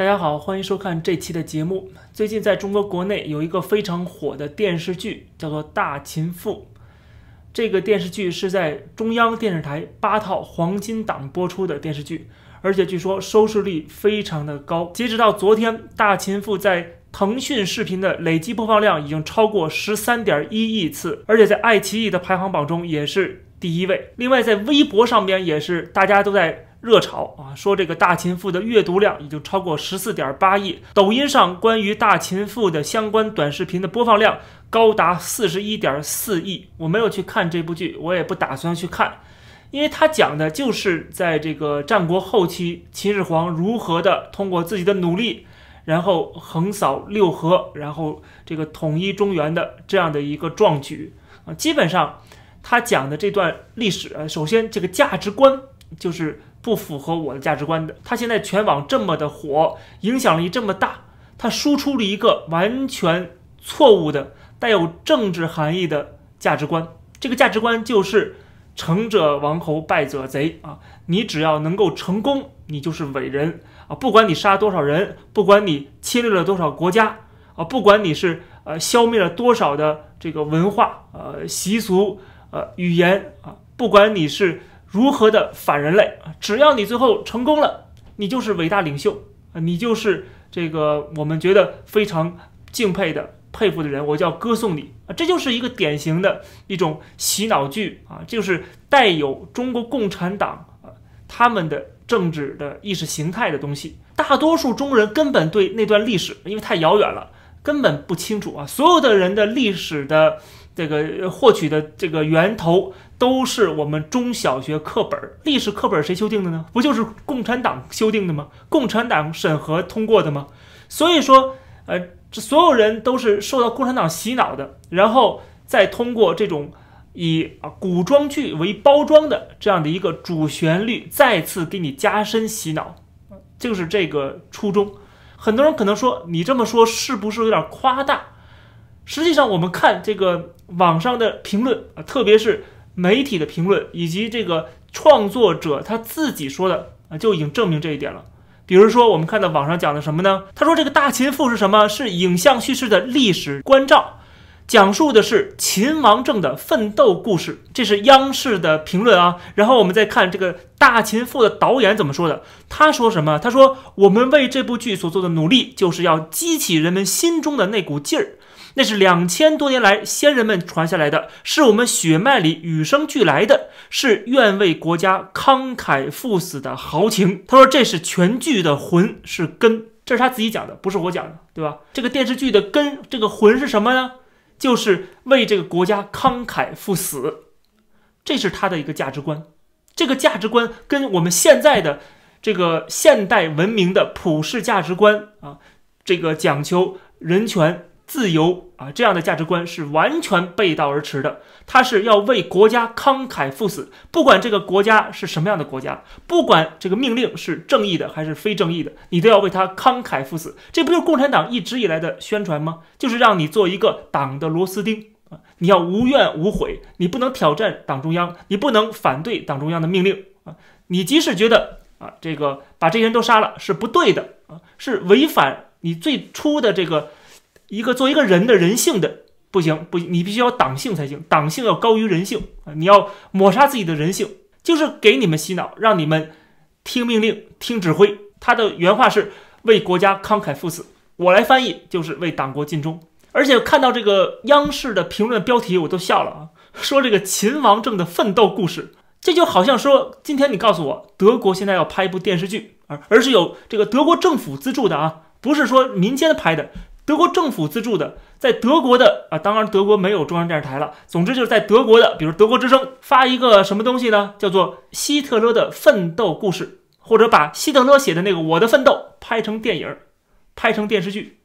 [0.00, 1.90] 大家好，欢迎收看这期的节目。
[2.14, 6.68] 最近在中国国内有一个非常火的电视剧，叫做《大秦赋》。
[7.52, 12.30] 这个电视剧是在中央电视台八套黄金档播出的电视剧，
[12.62, 14.90] 而且据说收视率非常的高。
[14.94, 24.14] 截止到昨天，《大秦赋》在腾讯视频的累计播放量已经超过十三点一亿次，而且在爱奇艺的排行榜中也是第一位。
[24.16, 26.68] 另外，在微博上边也是大家都在。
[26.80, 34.38] 热潮啊，说这个《大秦赋》的阅读量已经超过十四点八亿，抖音上关于《大秦赋》的相关短视频的播放量
[34.70, 36.68] 高达四十一点四亿。
[36.78, 39.18] 我没有去看这部剧，我也不打算去看，
[39.70, 45.46] 因为它讲的就是在这个战国后期，秦始皇如何的通过自己的努力，
[45.84, 51.12] 然后横扫六合，然后这个统一中原的这样的一个壮举
[51.44, 51.52] 啊。
[51.52, 52.22] 基本上，
[52.62, 55.60] 他讲的这段历史啊，首先这个价值观
[55.98, 56.40] 就是。
[56.62, 61.04] 不符合我的价值观的，他现在全网这么的火，影响力这么大，
[61.38, 63.30] 他输出了一个完全
[63.62, 66.86] 错误的、带有政治含义的价值观。
[67.18, 68.36] 这个价值观就是
[68.76, 70.78] “成者王侯，败者贼”啊！
[71.06, 73.96] 你只要能够成功，你就是伟人啊！
[73.96, 77.20] 不管你杀多少人，不管你侵略了多少国家
[77.56, 84.60] 啊，不管你是呃消灭了多少的这个文化、呃习俗、呃语言啊，不管你是。
[84.90, 86.34] 如何的反人类啊！
[86.40, 89.60] 只要你最后成功了，你就是伟大领袖啊！
[89.60, 92.36] 你就是这个我们觉得非常
[92.72, 95.14] 敬佩的、佩服的人，我就要歌颂你啊！
[95.14, 100.90] 这就是一个典型的一种洗脑剧啊，就是带有中国共产党啊
[101.28, 103.96] 他们的政治的意识形态的东西。
[104.16, 107.30] 大多数中国人根本对那段历史，因为太遥远了，
[107.62, 108.66] 根本不清楚啊！
[108.66, 110.38] 所有的人的历史的。
[110.72, 116.64] 这个获取的这个源头都是我们中小学课本历史课本谁修订的呢？
[116.72, 118.48] 不就是共产党修订的吗？
[118.70, 120.46] 共产党审核通过的吗？
[120.88, 121.54] 所以说，
[121.84, 126.72] 呃，这所有人都是受到共产党洗脑的，然后再通过这种
[127.12, 132.96] 以啊古装剧为包装的这样的一个主旋律，再次给你加深洗脑，
[133.58, 134.94] 就是这个初衷。
[135.36, 138.22] 很多人可能说，你这么说是不是有点夸大？
[139.04, 142.64] 实际上，我们看这个网上的评论啊，特别是
[142.94, 148.24] 媒体的评论，以及这个创作者他自己说的啊，就已经证明这一点了。
[148.66, 150.44] 比如说，我们看到网上讲的什么呢？
[150.54, 151.88] 他说这个《大秦赋》是什么？
[151.88, 154.20] 是影像叙事的历史关照，
[154.68, 157.64] 讲述的是秦王政的奋斗故事。
[157.74, 159.38] 这是央视的评论啊。
[159.56, 162.44] 然后我们再看这个《大秦赋》的导演怎么说的？
[162.68, 163.40] 他说什么？
[163.40, 168.38] 他说我们为这部剧所做的努力，就是要激起人们心中的那股劲儿。
[168.74, 177.42] 那是两千多年来先人们传下来的，是我们血脉里与生俱来的，是愿为国家慷慨赴死的豪情。
[177.48, 181.78] 他说这是全剧的魂，是根，这是他自己讲的，不是我讲的，对吧？
[181.92, 184.12] 这个电视剧的根，这个魂是什么呢？
[184.58, 187.44] 就是为这个国家慷慨赴死，
[188.24, 189.42] 这是他的一个价值观。
[189.96, 192.00] 这个价值观跟我们现在的
[192.40, 195.58] 这个现代文明的普世价值观啊，
[196.04, 197.86] 这个讲求人权。
[198.10, 201.42] 自由啊，这样的价值观是完全背道而驰的。
[201.64, 210.56] 他是要为国家慷慨赴死，不管这个国家是什么样的国家，不管这个命令是正义的还是非正义的，你都要为他慷慨赴死。
[210.72, 212.80] 这不就是共产党一直以来的宣传吗？
[212.98, 220.56] 就是让你做一个党的螺丝钉啊，你要无怨无悔，你不能挑战党中央，你不能反对党中央的命令啊。
[220.88, 227.10] 你即使觉得啊，这个把这些人都杀了是不对的啊，是违反你最初的这个。
[227.70, 229.20] 一个做一个人的人性的
[229.50, 232.74] 不行不，你必须要党性才行，党性要高于人性啊！
[232.76, 234.28] 你要抹杀自己的人性，
[234.62, 236.32] 就是给你们洗脑，让你们
[236.84, 238.18] 听命令、听指挥。
[238.38, 239.32] 他的原话是
[239.62, 240.86] 为国家慷慨赴死，
[241.16, 243.00] 我来翻译就是为党国尽忠。
[243.32, 246.48] 而且看到这个央视的评论标题，我都笑了啊！
[246.74, 256.70] 说这个秦王政的奋斗故事，这就好像说今天你告诉我德国现在要拍一部电视剧，而而是有这个德国政府资助的啊，不是说民间拍的。
[257.04, 260.94] 德国政府资助的，在德国的啊，当然德国没有中央电视台了。
[261.06, 264.34] 总之就是在德国的，比如德国之声发一个什么东西呢？
[264.38, 269.96] 叫做希特勒的奋斗故事，或者把希特勒写的那个《我的奋斗》拍成电影，
[270.54, 271.40] 拍成电视剧，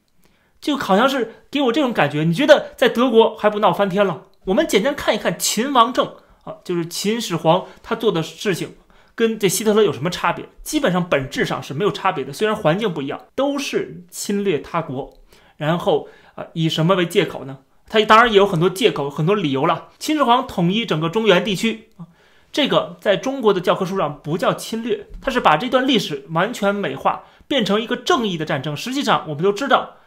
[0.61, 2.23] 就好像是给我这种感觉。
[2.23, 4.25] 你觉得在德国还不闹翻天了？
[4.45, 6.05] 我们简单看一看秦王政
[6.43, 8.75] 啊，就是秦始皇他做的事情，
[9.15, 10.47] 跟这希特勒有什么差别？
[10.61, 15.11] 基本上本质上是没有差别的，虽然环境不一样，都是侵略他国。
[15.57, 17.59] 然后啊，以什么为借口呢？
[17.87, 19.89] 他当然也有很多借口、很多理由了。
[19.99, 22.09] 秦始皇统一整个中原地区啊，
[22.51, 28.75] 这个在中国的教科书上不叫侵略，他是把这段历史完全美化，变成一个正义的战争。
[28.75, 29.97] 实际上，我们都知道，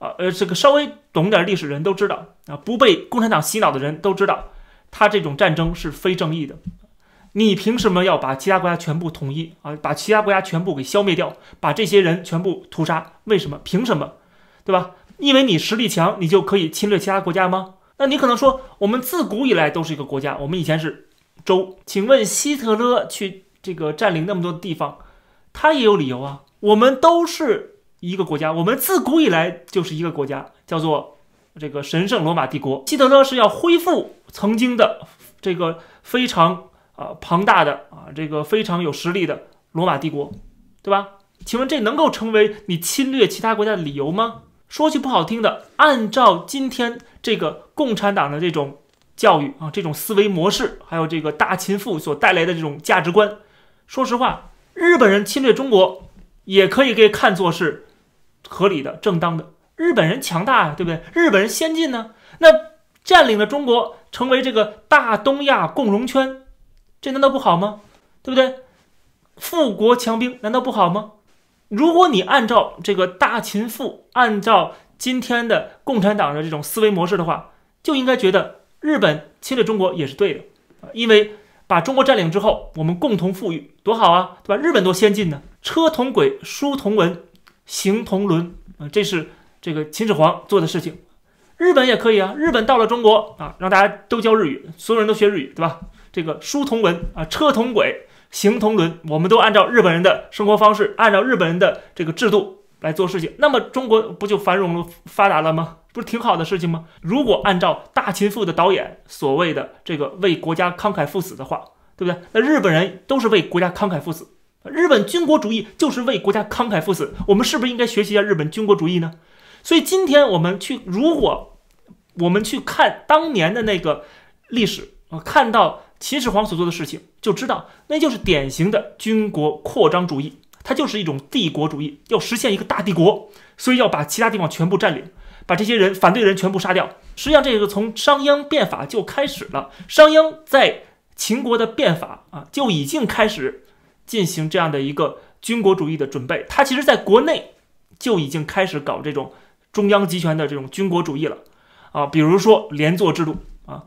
[0.00, 4.46] 啊呃，这个稍微懂点历史人都知道啊，不被共产党洗脑的人都知道，
[4.90, 6.56] 他这种战争是非正义的。
[7.34, 9.76] 你凭什么要把其他国家全部统一啊？
[9.80, 13.12] 把其他国家全部给消灭掉，把这些人全部屠杀？
[13.24, 13.60] 为什么？
[13.62, 14.14] 凭什么？
[14.64, 14.90] 对吧？
[15.18, 17.74] 因为你实力强，你就可以侵略其他国家吗？
[17.98, 21.08] 那你可能说，我们自古以来都是一个国家，我们以前是
[21.44, 21.76] 州。
[21.84, 24.98] 请问希特勒去这个占领那么多地方，
[25.52, 26.42] 他也有理由啊。
[26.60, 31.18] 我们都是一个国家，我们自古以来就是一个国家，叫做
[31.58, 32.84] 这个神圣罗马帝国。
[32.86, 35.06] 希特勒是要恢复曾经的
[35.40, 36.64] 这个非常。
[36.98, 40.32] 啊，庞大的啊，这个非常有实力的罗马帝国，
[40.82, 41.10] 对吧？
[41.44, 44.42] 请问这能够成为你侵略其他国家的理由吗？
[44.68, 48.78] 说句不好听的，按照今天这个共产党的这种
[49.16, 53.38] 教育啊，这种思维模式，还有这个大秦赋所带来的这种价值观，
[53.86, 56.10] 说实话，日本人侵略中国
[56.44, 57.86] 也可以给看作是
[58.46, 59.52] 合理的、正当的。
[59.76, 61.02] 日本人强大呀，对不对？
[61.14, 62.10] 日本人先进呢，
[62.40, 62.48] 那
[63.02, 66.42] 占领了中国，成为这个大东亚共荣圈。
[67.00, 67.80] 这难道不好吗？
[68.22, 68.56] 对不对？
[69.36, 71.12] 富国强兵难道不好吗？
[71.68, 80.40] 如果你按照这个大秦赋，按照今天的共产党的这种思维模式的话，就应该觉得日本侵略中国也是对的，
[80.92, 81.32] 因为
[81.66, 84.62] 把中国占领之后，我们共同富裕，多好啊，对吧？
[84.62, 87.22] 日本多先进呢，车同轨，书同文，
[87.66, 89.28] 行同伦啊，这是
[89.60, 90.98] 这个秦始皇做的事情。
[91.58, 95.80] 日本也可以啊，日本到了中国啊，让大家都教日语，所有人都学日语，对吧？
[96.10, 105.78] 这个书同文啊，车同轨，形同伦，我们都按照日本人的生活方式，按照日本人的这个制度来做事情，那么中国不就繁荣了、发达了吗？
[105.94, 106.84] 不是挺好的事情吗？
[107.00, 111.64] 如果按照大秦赋的导演所谓的这个为国家慷慨赴死的话，
[111.96, 112.22] 对不对？
[112.32, 114.28] 那日本人都是为国家慷慨赴死，
[114.64, 119.14] 日本军国主义就是为国家慷慨赴死，我们是不是应该学习一下日本军国主义呢？
[119.62, 121.58] 所以今天我们去，如果
[122.20, 124.04] 我们去看当年的那个
[124.48, 125.84] 历史啊，看到。
[126.00, 135.04] 秦始皇所做的事情，就知道那就是典型的军国扩张主义，它就是一种帝国主义，要实现一个大帝国，所以要把其他地方全部占领，
[135.46, 136.90] 把这些人反对人全部杀掉。
[137.16, 139.70] 实际上，这个从商鞅变法就开始了。
[139.88, 140.82] 商鞅在
[141.16, 143.64] 秦国的变法啊，就已经开始
[144.06, 146.46] 进行这样的一个军国主义的准备。
[146.48, 147.54] 他其实在国内
[147.98, 149.32] 就已经开始搞这种
[149.72, 151.38] 中央集权的这种军国主义了
[151.90, 153.36] 啊，比如说连坐制度
[153.66, 153.82] 啊。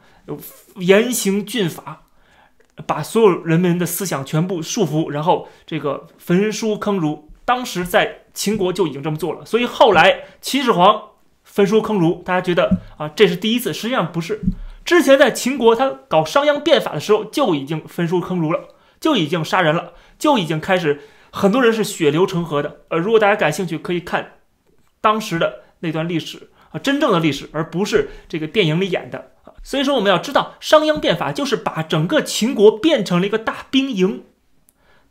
[0.76, 2.04] 严刑峻法，
[2.86, 7.28] 把所有人民的思想全部束缚，然后这个焚书坑儒。
[7.44, 11.02] 当时在秦国就已经这么做了，所以后来秦始皇
[11.44, 14.40] 焚书坑儒，大家觉得啊，这是第一次，实际上不是。
[14.86, 18.70] 之前在秦国他搞商鞅变法的时候就已经焚书坑儒了，
[19.00, 21.02] 就已经杀人了，就已经开始
[21.32, 22.82] 很多人是血流成河的。
[22.90, 24.34] 呃，如果大家感兴趣，可以看
[25.02, 29.31] 当时的那段历史啊，真正的历史，而不是这个电影里演的。
[29.64, 34.24] 所以说，我们要知道，商鞅变法就是把整个秦国变成了一个大兵营，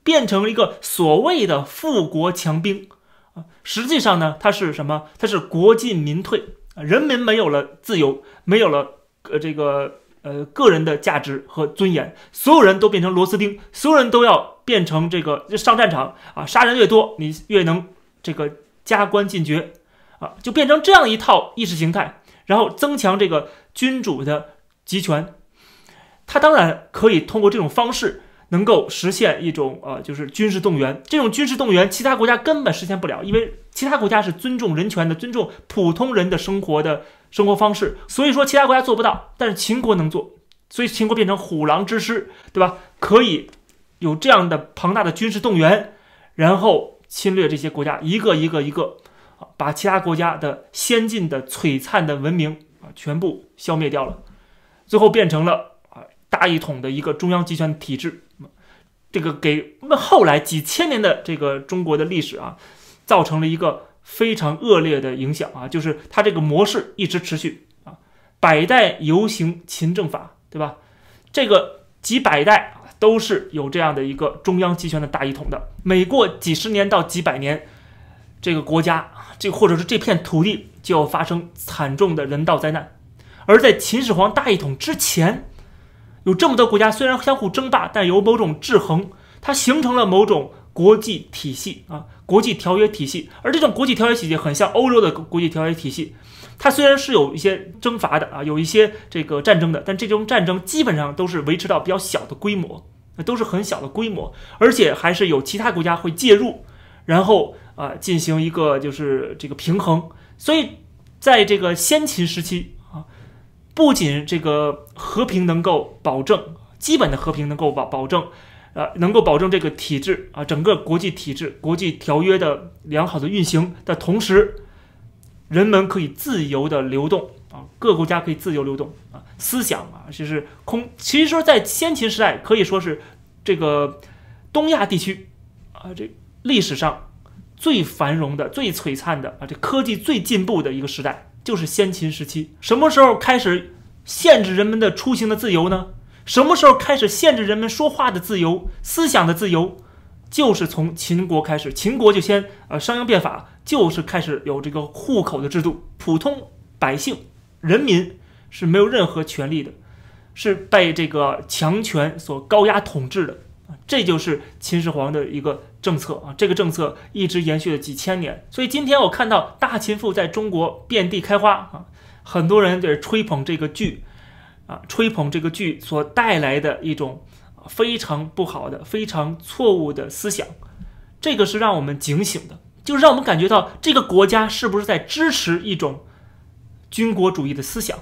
[0.03, 2.89] 变成了一个所谓的富国强兵
[3.35, 3.45] 啊。
[3.63, 5.05] 实际上呢，它是什么？
[5.19, 6.45] 它是国进民退
[6.75, 8.89] 啊，人民没有了自由，没有了
[9.31, 17.87] 呃这个呃个人的价值和尊严，所有人都变成螺丝钉，所有人都要变成这个上战场啊，杀人越多，你越能
[18.23, 18.51] 这个
[18.85, 19.73] 加官进爵
[20.19, 22.17] 啊，就变成这样一套意识形态。
[22.47, 23.49] 然后增强这个
[23.81, 25.33] 君主的集权，
[26.27, 28.21] 他当然可以通过这种方式
[28.51, 31.03] 能够实现一种呃，就是军事动员。
[31.07, 37.97] 这种军事动员，其他国家根本实现不了，因为其他国家是尊重人权的，尊重普通人的生活的生活方式。
[38.07, 40.33] 所以说，其他国家做不到，但是秦国能做。
[40.69, 42.77] 所以秦国变成虎狼之师，对吧？
[42.99, 43.51] 可以
[44.01, 45.95] 有这样的庞大的军事动员，
[46.35, 48.99] 然后侵略这些国家，一个一个一个。
[49.57, 54.23] 把其他国家的先进的璀璨的文明啊全部消灭掉了，
[54.87, 58.25] 最后变成了啊大一统的一个中央集权体制。
[59.13, 62.57] 这个给那后来几千年的这个中国的历史啊，
[63.07, 67.99] 造成了一个非常恶劣的影响啊，就是它这个模式一直持续啊，
[68.39, 70.77] 百代游行秦政法，对吧？
[71.33, 77.67] 这个几百代啊都是有这样的一个中央集权的大一统的，每过几十年到几百年，
[78.41, 79.11] 这个国家。
[79.41, 82.93] 这或者是这片土地就要发生惨重的人道灾难，
[83.47, 85.49] 而在秦始皇大一统之前，
[86.25, 89.09] 有这么多国家虽然相互争霸，但有某种制衡，
[89.41, 93.31] 它形成了某种国际体系啊，国际条约体系。
[93.41, 96.15] 而这种国际条约体系很像欧洲的国际条约体系，
[96.59, 106.67] 它虽然是有一些征伐的啊，有一些这个战争的，但这种战争基本上都是维持到比较小的规模，那都是很小的规模，而且还是有其他国家会介入，
[107.07, 107.55] 然后。
[107.81, 110.11] 啊进行一个就是这个平衡。
[110.37, 110.71] 所以
[111.19, 113.05] 在这个先秦时期啊，
[113.75, 118.29] 不仅这个和平能够保证，基本的和平能够保保证，
[118.75, 124.57] 呃，能够保证这个体制啊，整个国际体制、国际条约的良好的运行的同时，
[125.49, 127.31] 人们可以自由的流动。
[127.53, 130.89] 啊，各国家可以自由流动啊，思想啊，就是空。
[130.97, 133.03] 其实说在先秦时代，可以说是
[133.43, 134.01] 这个
[134.53, 135.29] 东亚地区
[135.73, 136.09] 啊，这
[136.43, 137.10] 历史上
[137.61, 142.55] 最繁荣的、最璀璨的啊，这科技最进步的一个时代，就是先秦时期。
[142.59, 143.75] 什么时候开始
[144.07, 145.89] 限制人们的出行的自由呢？
[146.25, 149.77] 什么时候开始限制人们说话的自由、思想的自由？
[150.31, 156.49] 就是从秦国开始，秦国就先呃商鞅变法，就是开始有这个户口的制度，普通
[156.79, 157.17] 百姓。
[157.61, 159.71] 人民是没有任何权利的，
[160.33, 163.37] 是被这个强权所高压统治的！
[163.91, 166.33] 这就是秦始皇的一个政策啊！
[166.39, 168.47] 这个政策一直延续了几千年。
[168.49, 171.87] 所以今天我看到大秦赋在中国遍地开花啊，
[172.23, 174.05] 很多人在吹捧这个剧
[174.69, 177.25] 啊，吹捧这个剧所带来的一种
[177.67, 180.47] 非常不好的、非常错误的思想。
[181.21, 186.05] 这个是让我们警醒的，就是让我们感觉到这个国家是不是在支持一种。
[186.93, 187.99] 军国主义的思想，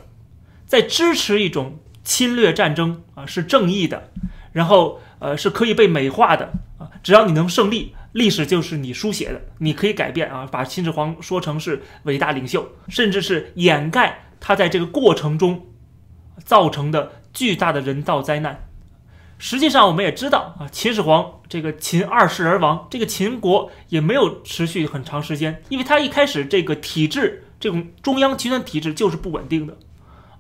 [0.67, 4.11] 在支持一种侵略战争啊，是正义的，
[4.53, 15.67] 然后呃是可以被美化的啊，只要你能胜利，历史就是你书写的，你可以改变啊，把秦始皇说成是伟大领袖，甚至是掩盖他在这个过程中
[16.45, 18.65] 造成的巨大的人道灾难。
[19.39, 27.45] 实际上，我们也知道啊，秦始皇这个秦二世而亡，这个秦国也没有持续很长时间，因为他一开始这个体制。
[27.61, 29.77] 这种中央集权体制就是不稳定的，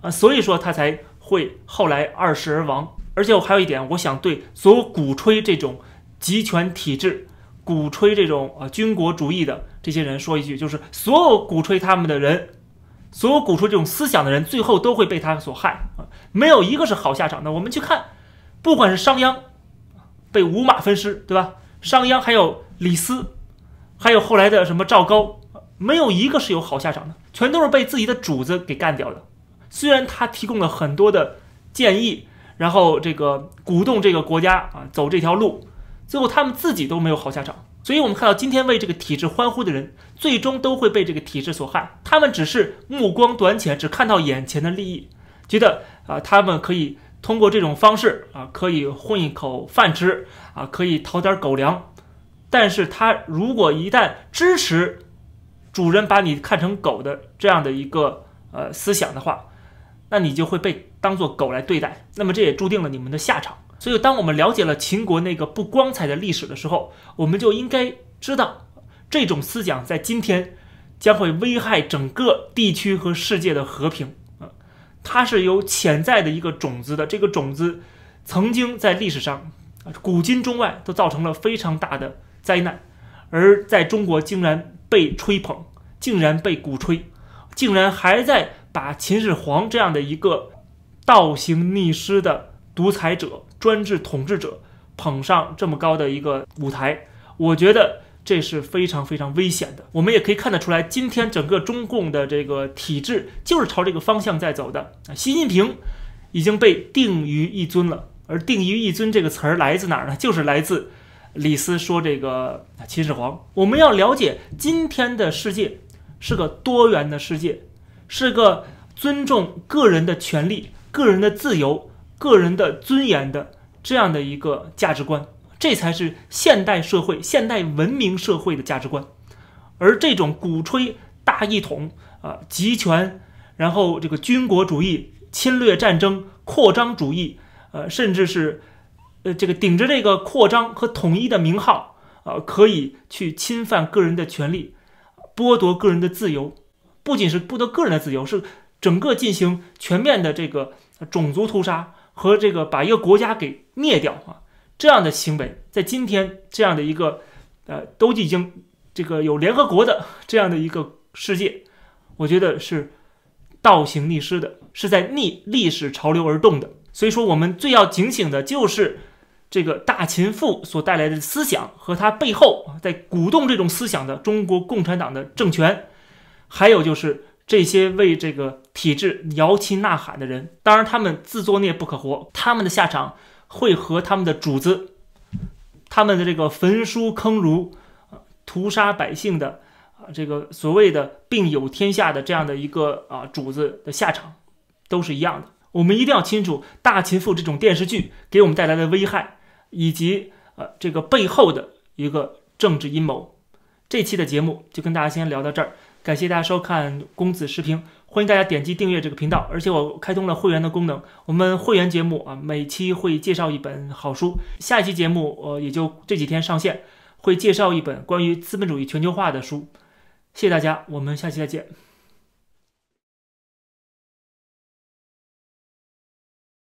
[0.02, 2.88] 啊，所以说他才会后来二世而亡。
[3.18, 5.80] 而且我还有一点，我想对所有鼓吹这种
[6.20, 7.26] 集权体制、
[7.64, 12.50] 鼓吹这种啊军国主义的这些人说一句，就是所有鼓吹他们的人，
[13.10, 17.50] 所有鼓吹这种思想的人，最后都会被他所害啊，没有一个是好下场的。
[17.50, 18.04] 我们去看，
[18.62, 19.34] 不管是商鞅
[20.30, 21.54] 被五马分尸，对吧？
[21.80, 23.34] 商鞅还有李斯，
[23.98, 25.40] 还有后来的什么赵高。
[25.80, 29.24] 没有一个是有好下场的，全都是被自己的主子给干掉的。
[29.70, 31.36] 虽然他提供了很多的
[31.72, 32.26] 建议，
[32.58, 35.66] 然后这个鼓动这个国家啊走这条路，
[36.06, 37.64] 最后他们自己都没有好下场。
[37.84, 41.98] 所以，我们看到今天为这个体制欢呼的人，最终都会被这个体制所害。
[42.04, 45.08] 他们只是目光短浅，只看到眼前的利益，
[45.48, 51.90] 觉得啊，他们可以通过这种方式啊，可以混一口饭吃啊，可以讨点狗粮。
[52.50, 54.98] 但是他如果一旦支持，
[55.72, 59.46] 主人把你看成狗的这样的一个呃思想的话，
[60.10, 62.06] 那你就会被当做狗来对待。
[62.16, 63.56] 那么这也注定了你们的下场。
[63.78, 68.66] 所以，当我们了解了秦国那个不光彩的历史的时候，我们就应该知道，
[69.08, 70.56] 这种思想在今天
[70.98, 74.50] 将会危害整个地区和世界的和平啊！
[75.02, 77.80] 它是有潜在的一个种子的，这个种子
[78.24, 79.50] 曾经在历史上，
[80.02, 82.80] 古今中外都造成了非常大的灾难，
[83.30, 84.74] 而在中国竟然。
[84.90, 85.66] 被吹捧，
[86.00, 87.10] 竟然被鼓吹，
[87.54, 90.50] 竟然还在把秦始皇这样的一个
[91.04, 94.60] 倒行逆施的独裁者、专制统治者
[94.96, 97.06] 捧上这么高的一个舞台，
[97.36, 99.84] 我觉得这是非常非常危险的。
[99.92, 104.92] 我们也可以看得出来，今天整个中共的这个体制就是朝这个方向在走的。
[105.14, 105.76] 习近平
[106.32, 110.16] 已经被定于一尊了，而“定于一尊”这个词儿来自哪儿呢？
[110.16, 110.90] 就是来自。
[111.34, 115.78] 李斯说：“这个秦始皇，我们要了解今天的世界
[116.18, 117.60] 是个多元的世界，
[118.08, 118.64] 是个
[118.96, 125.26] 尊重个人的权利、个人的自由、个人的尊严的这样的一个价值观，
[125.60, 129.04] 这才是现代社会、现代文明社会的价值观。
[129.78, 133.20] 而这种鼓吹大一统啊、集权，
[133.56, 137.38] 然后这个军国主义、侵略战争、扩张主义，
[137.70, 138.62] 呃，甚至是。”
[139.24, 144.76] 呃，这个顶着这个扩张和统一的名号，啊，可以去侵犯个人的权利，
[145.34, 146.54] 剥夺个人的自由，
[147.08, 148.42] 不仅是剥夺个人的自由，是
[148.82, 150.74] 整个进行全面的这个
[151.10, 154.44] 种族屠杀和这个把一个国家给灭掉啊！
[154.76, 157.22] 这样的行为，在今天这样的一个
[157.64, 158.52] 呃，都已经
[158.92, 161.62] 这个有联合国的这样的一个世界，
[162.18, 162.92] 我觉得是
[163.62, 166.72] 倒行逆施的，是在逆历史潮流而动的。
[166.92, 169.00] 所以说，我们最要警醒的就是。
[169.50, 175.86] 这个大秦赋所带来的思想和他背后在鼓动这种思想的中国共产党的政权，
[176.48, 183.14] 还有就是这些为这个体制摇旗呐喊的人，当然他们自作孽不可活，他们的下场
[183.46, 184.94] 会和他们的主子，
[185.88, 187.74] 他们的这个焚书坑儒，
[188.44, 189.60] 屠杀百姓的
[189.98, 194.34] 啊这个所谓的病有天下的这样的一个啊主子的下场
[194.88, 195.48] 都是一样的。
[195.72, 199.36] 我们一定要清楚《大秦赋》这种电视剧给我们带来的危害，
[199.70, 203.38] 以及呃这个背后的一个政治阴谋。
[203.88, 205.74] 这期的节目就跟大家先聊到这儿，
[206.08, 216.80] 感谢大家收看公子视频，欢迎大家点击订阅这个频道，而且我开通了会员的功能，我们会员节目啊每期会介绍一本好书，下一期节目呃也就这几天上线，
[217.18, 219.68] 会介绍一本关于资本主义全球化的书。
[220.32, 221.66] 谢谢大家，我们下期再见。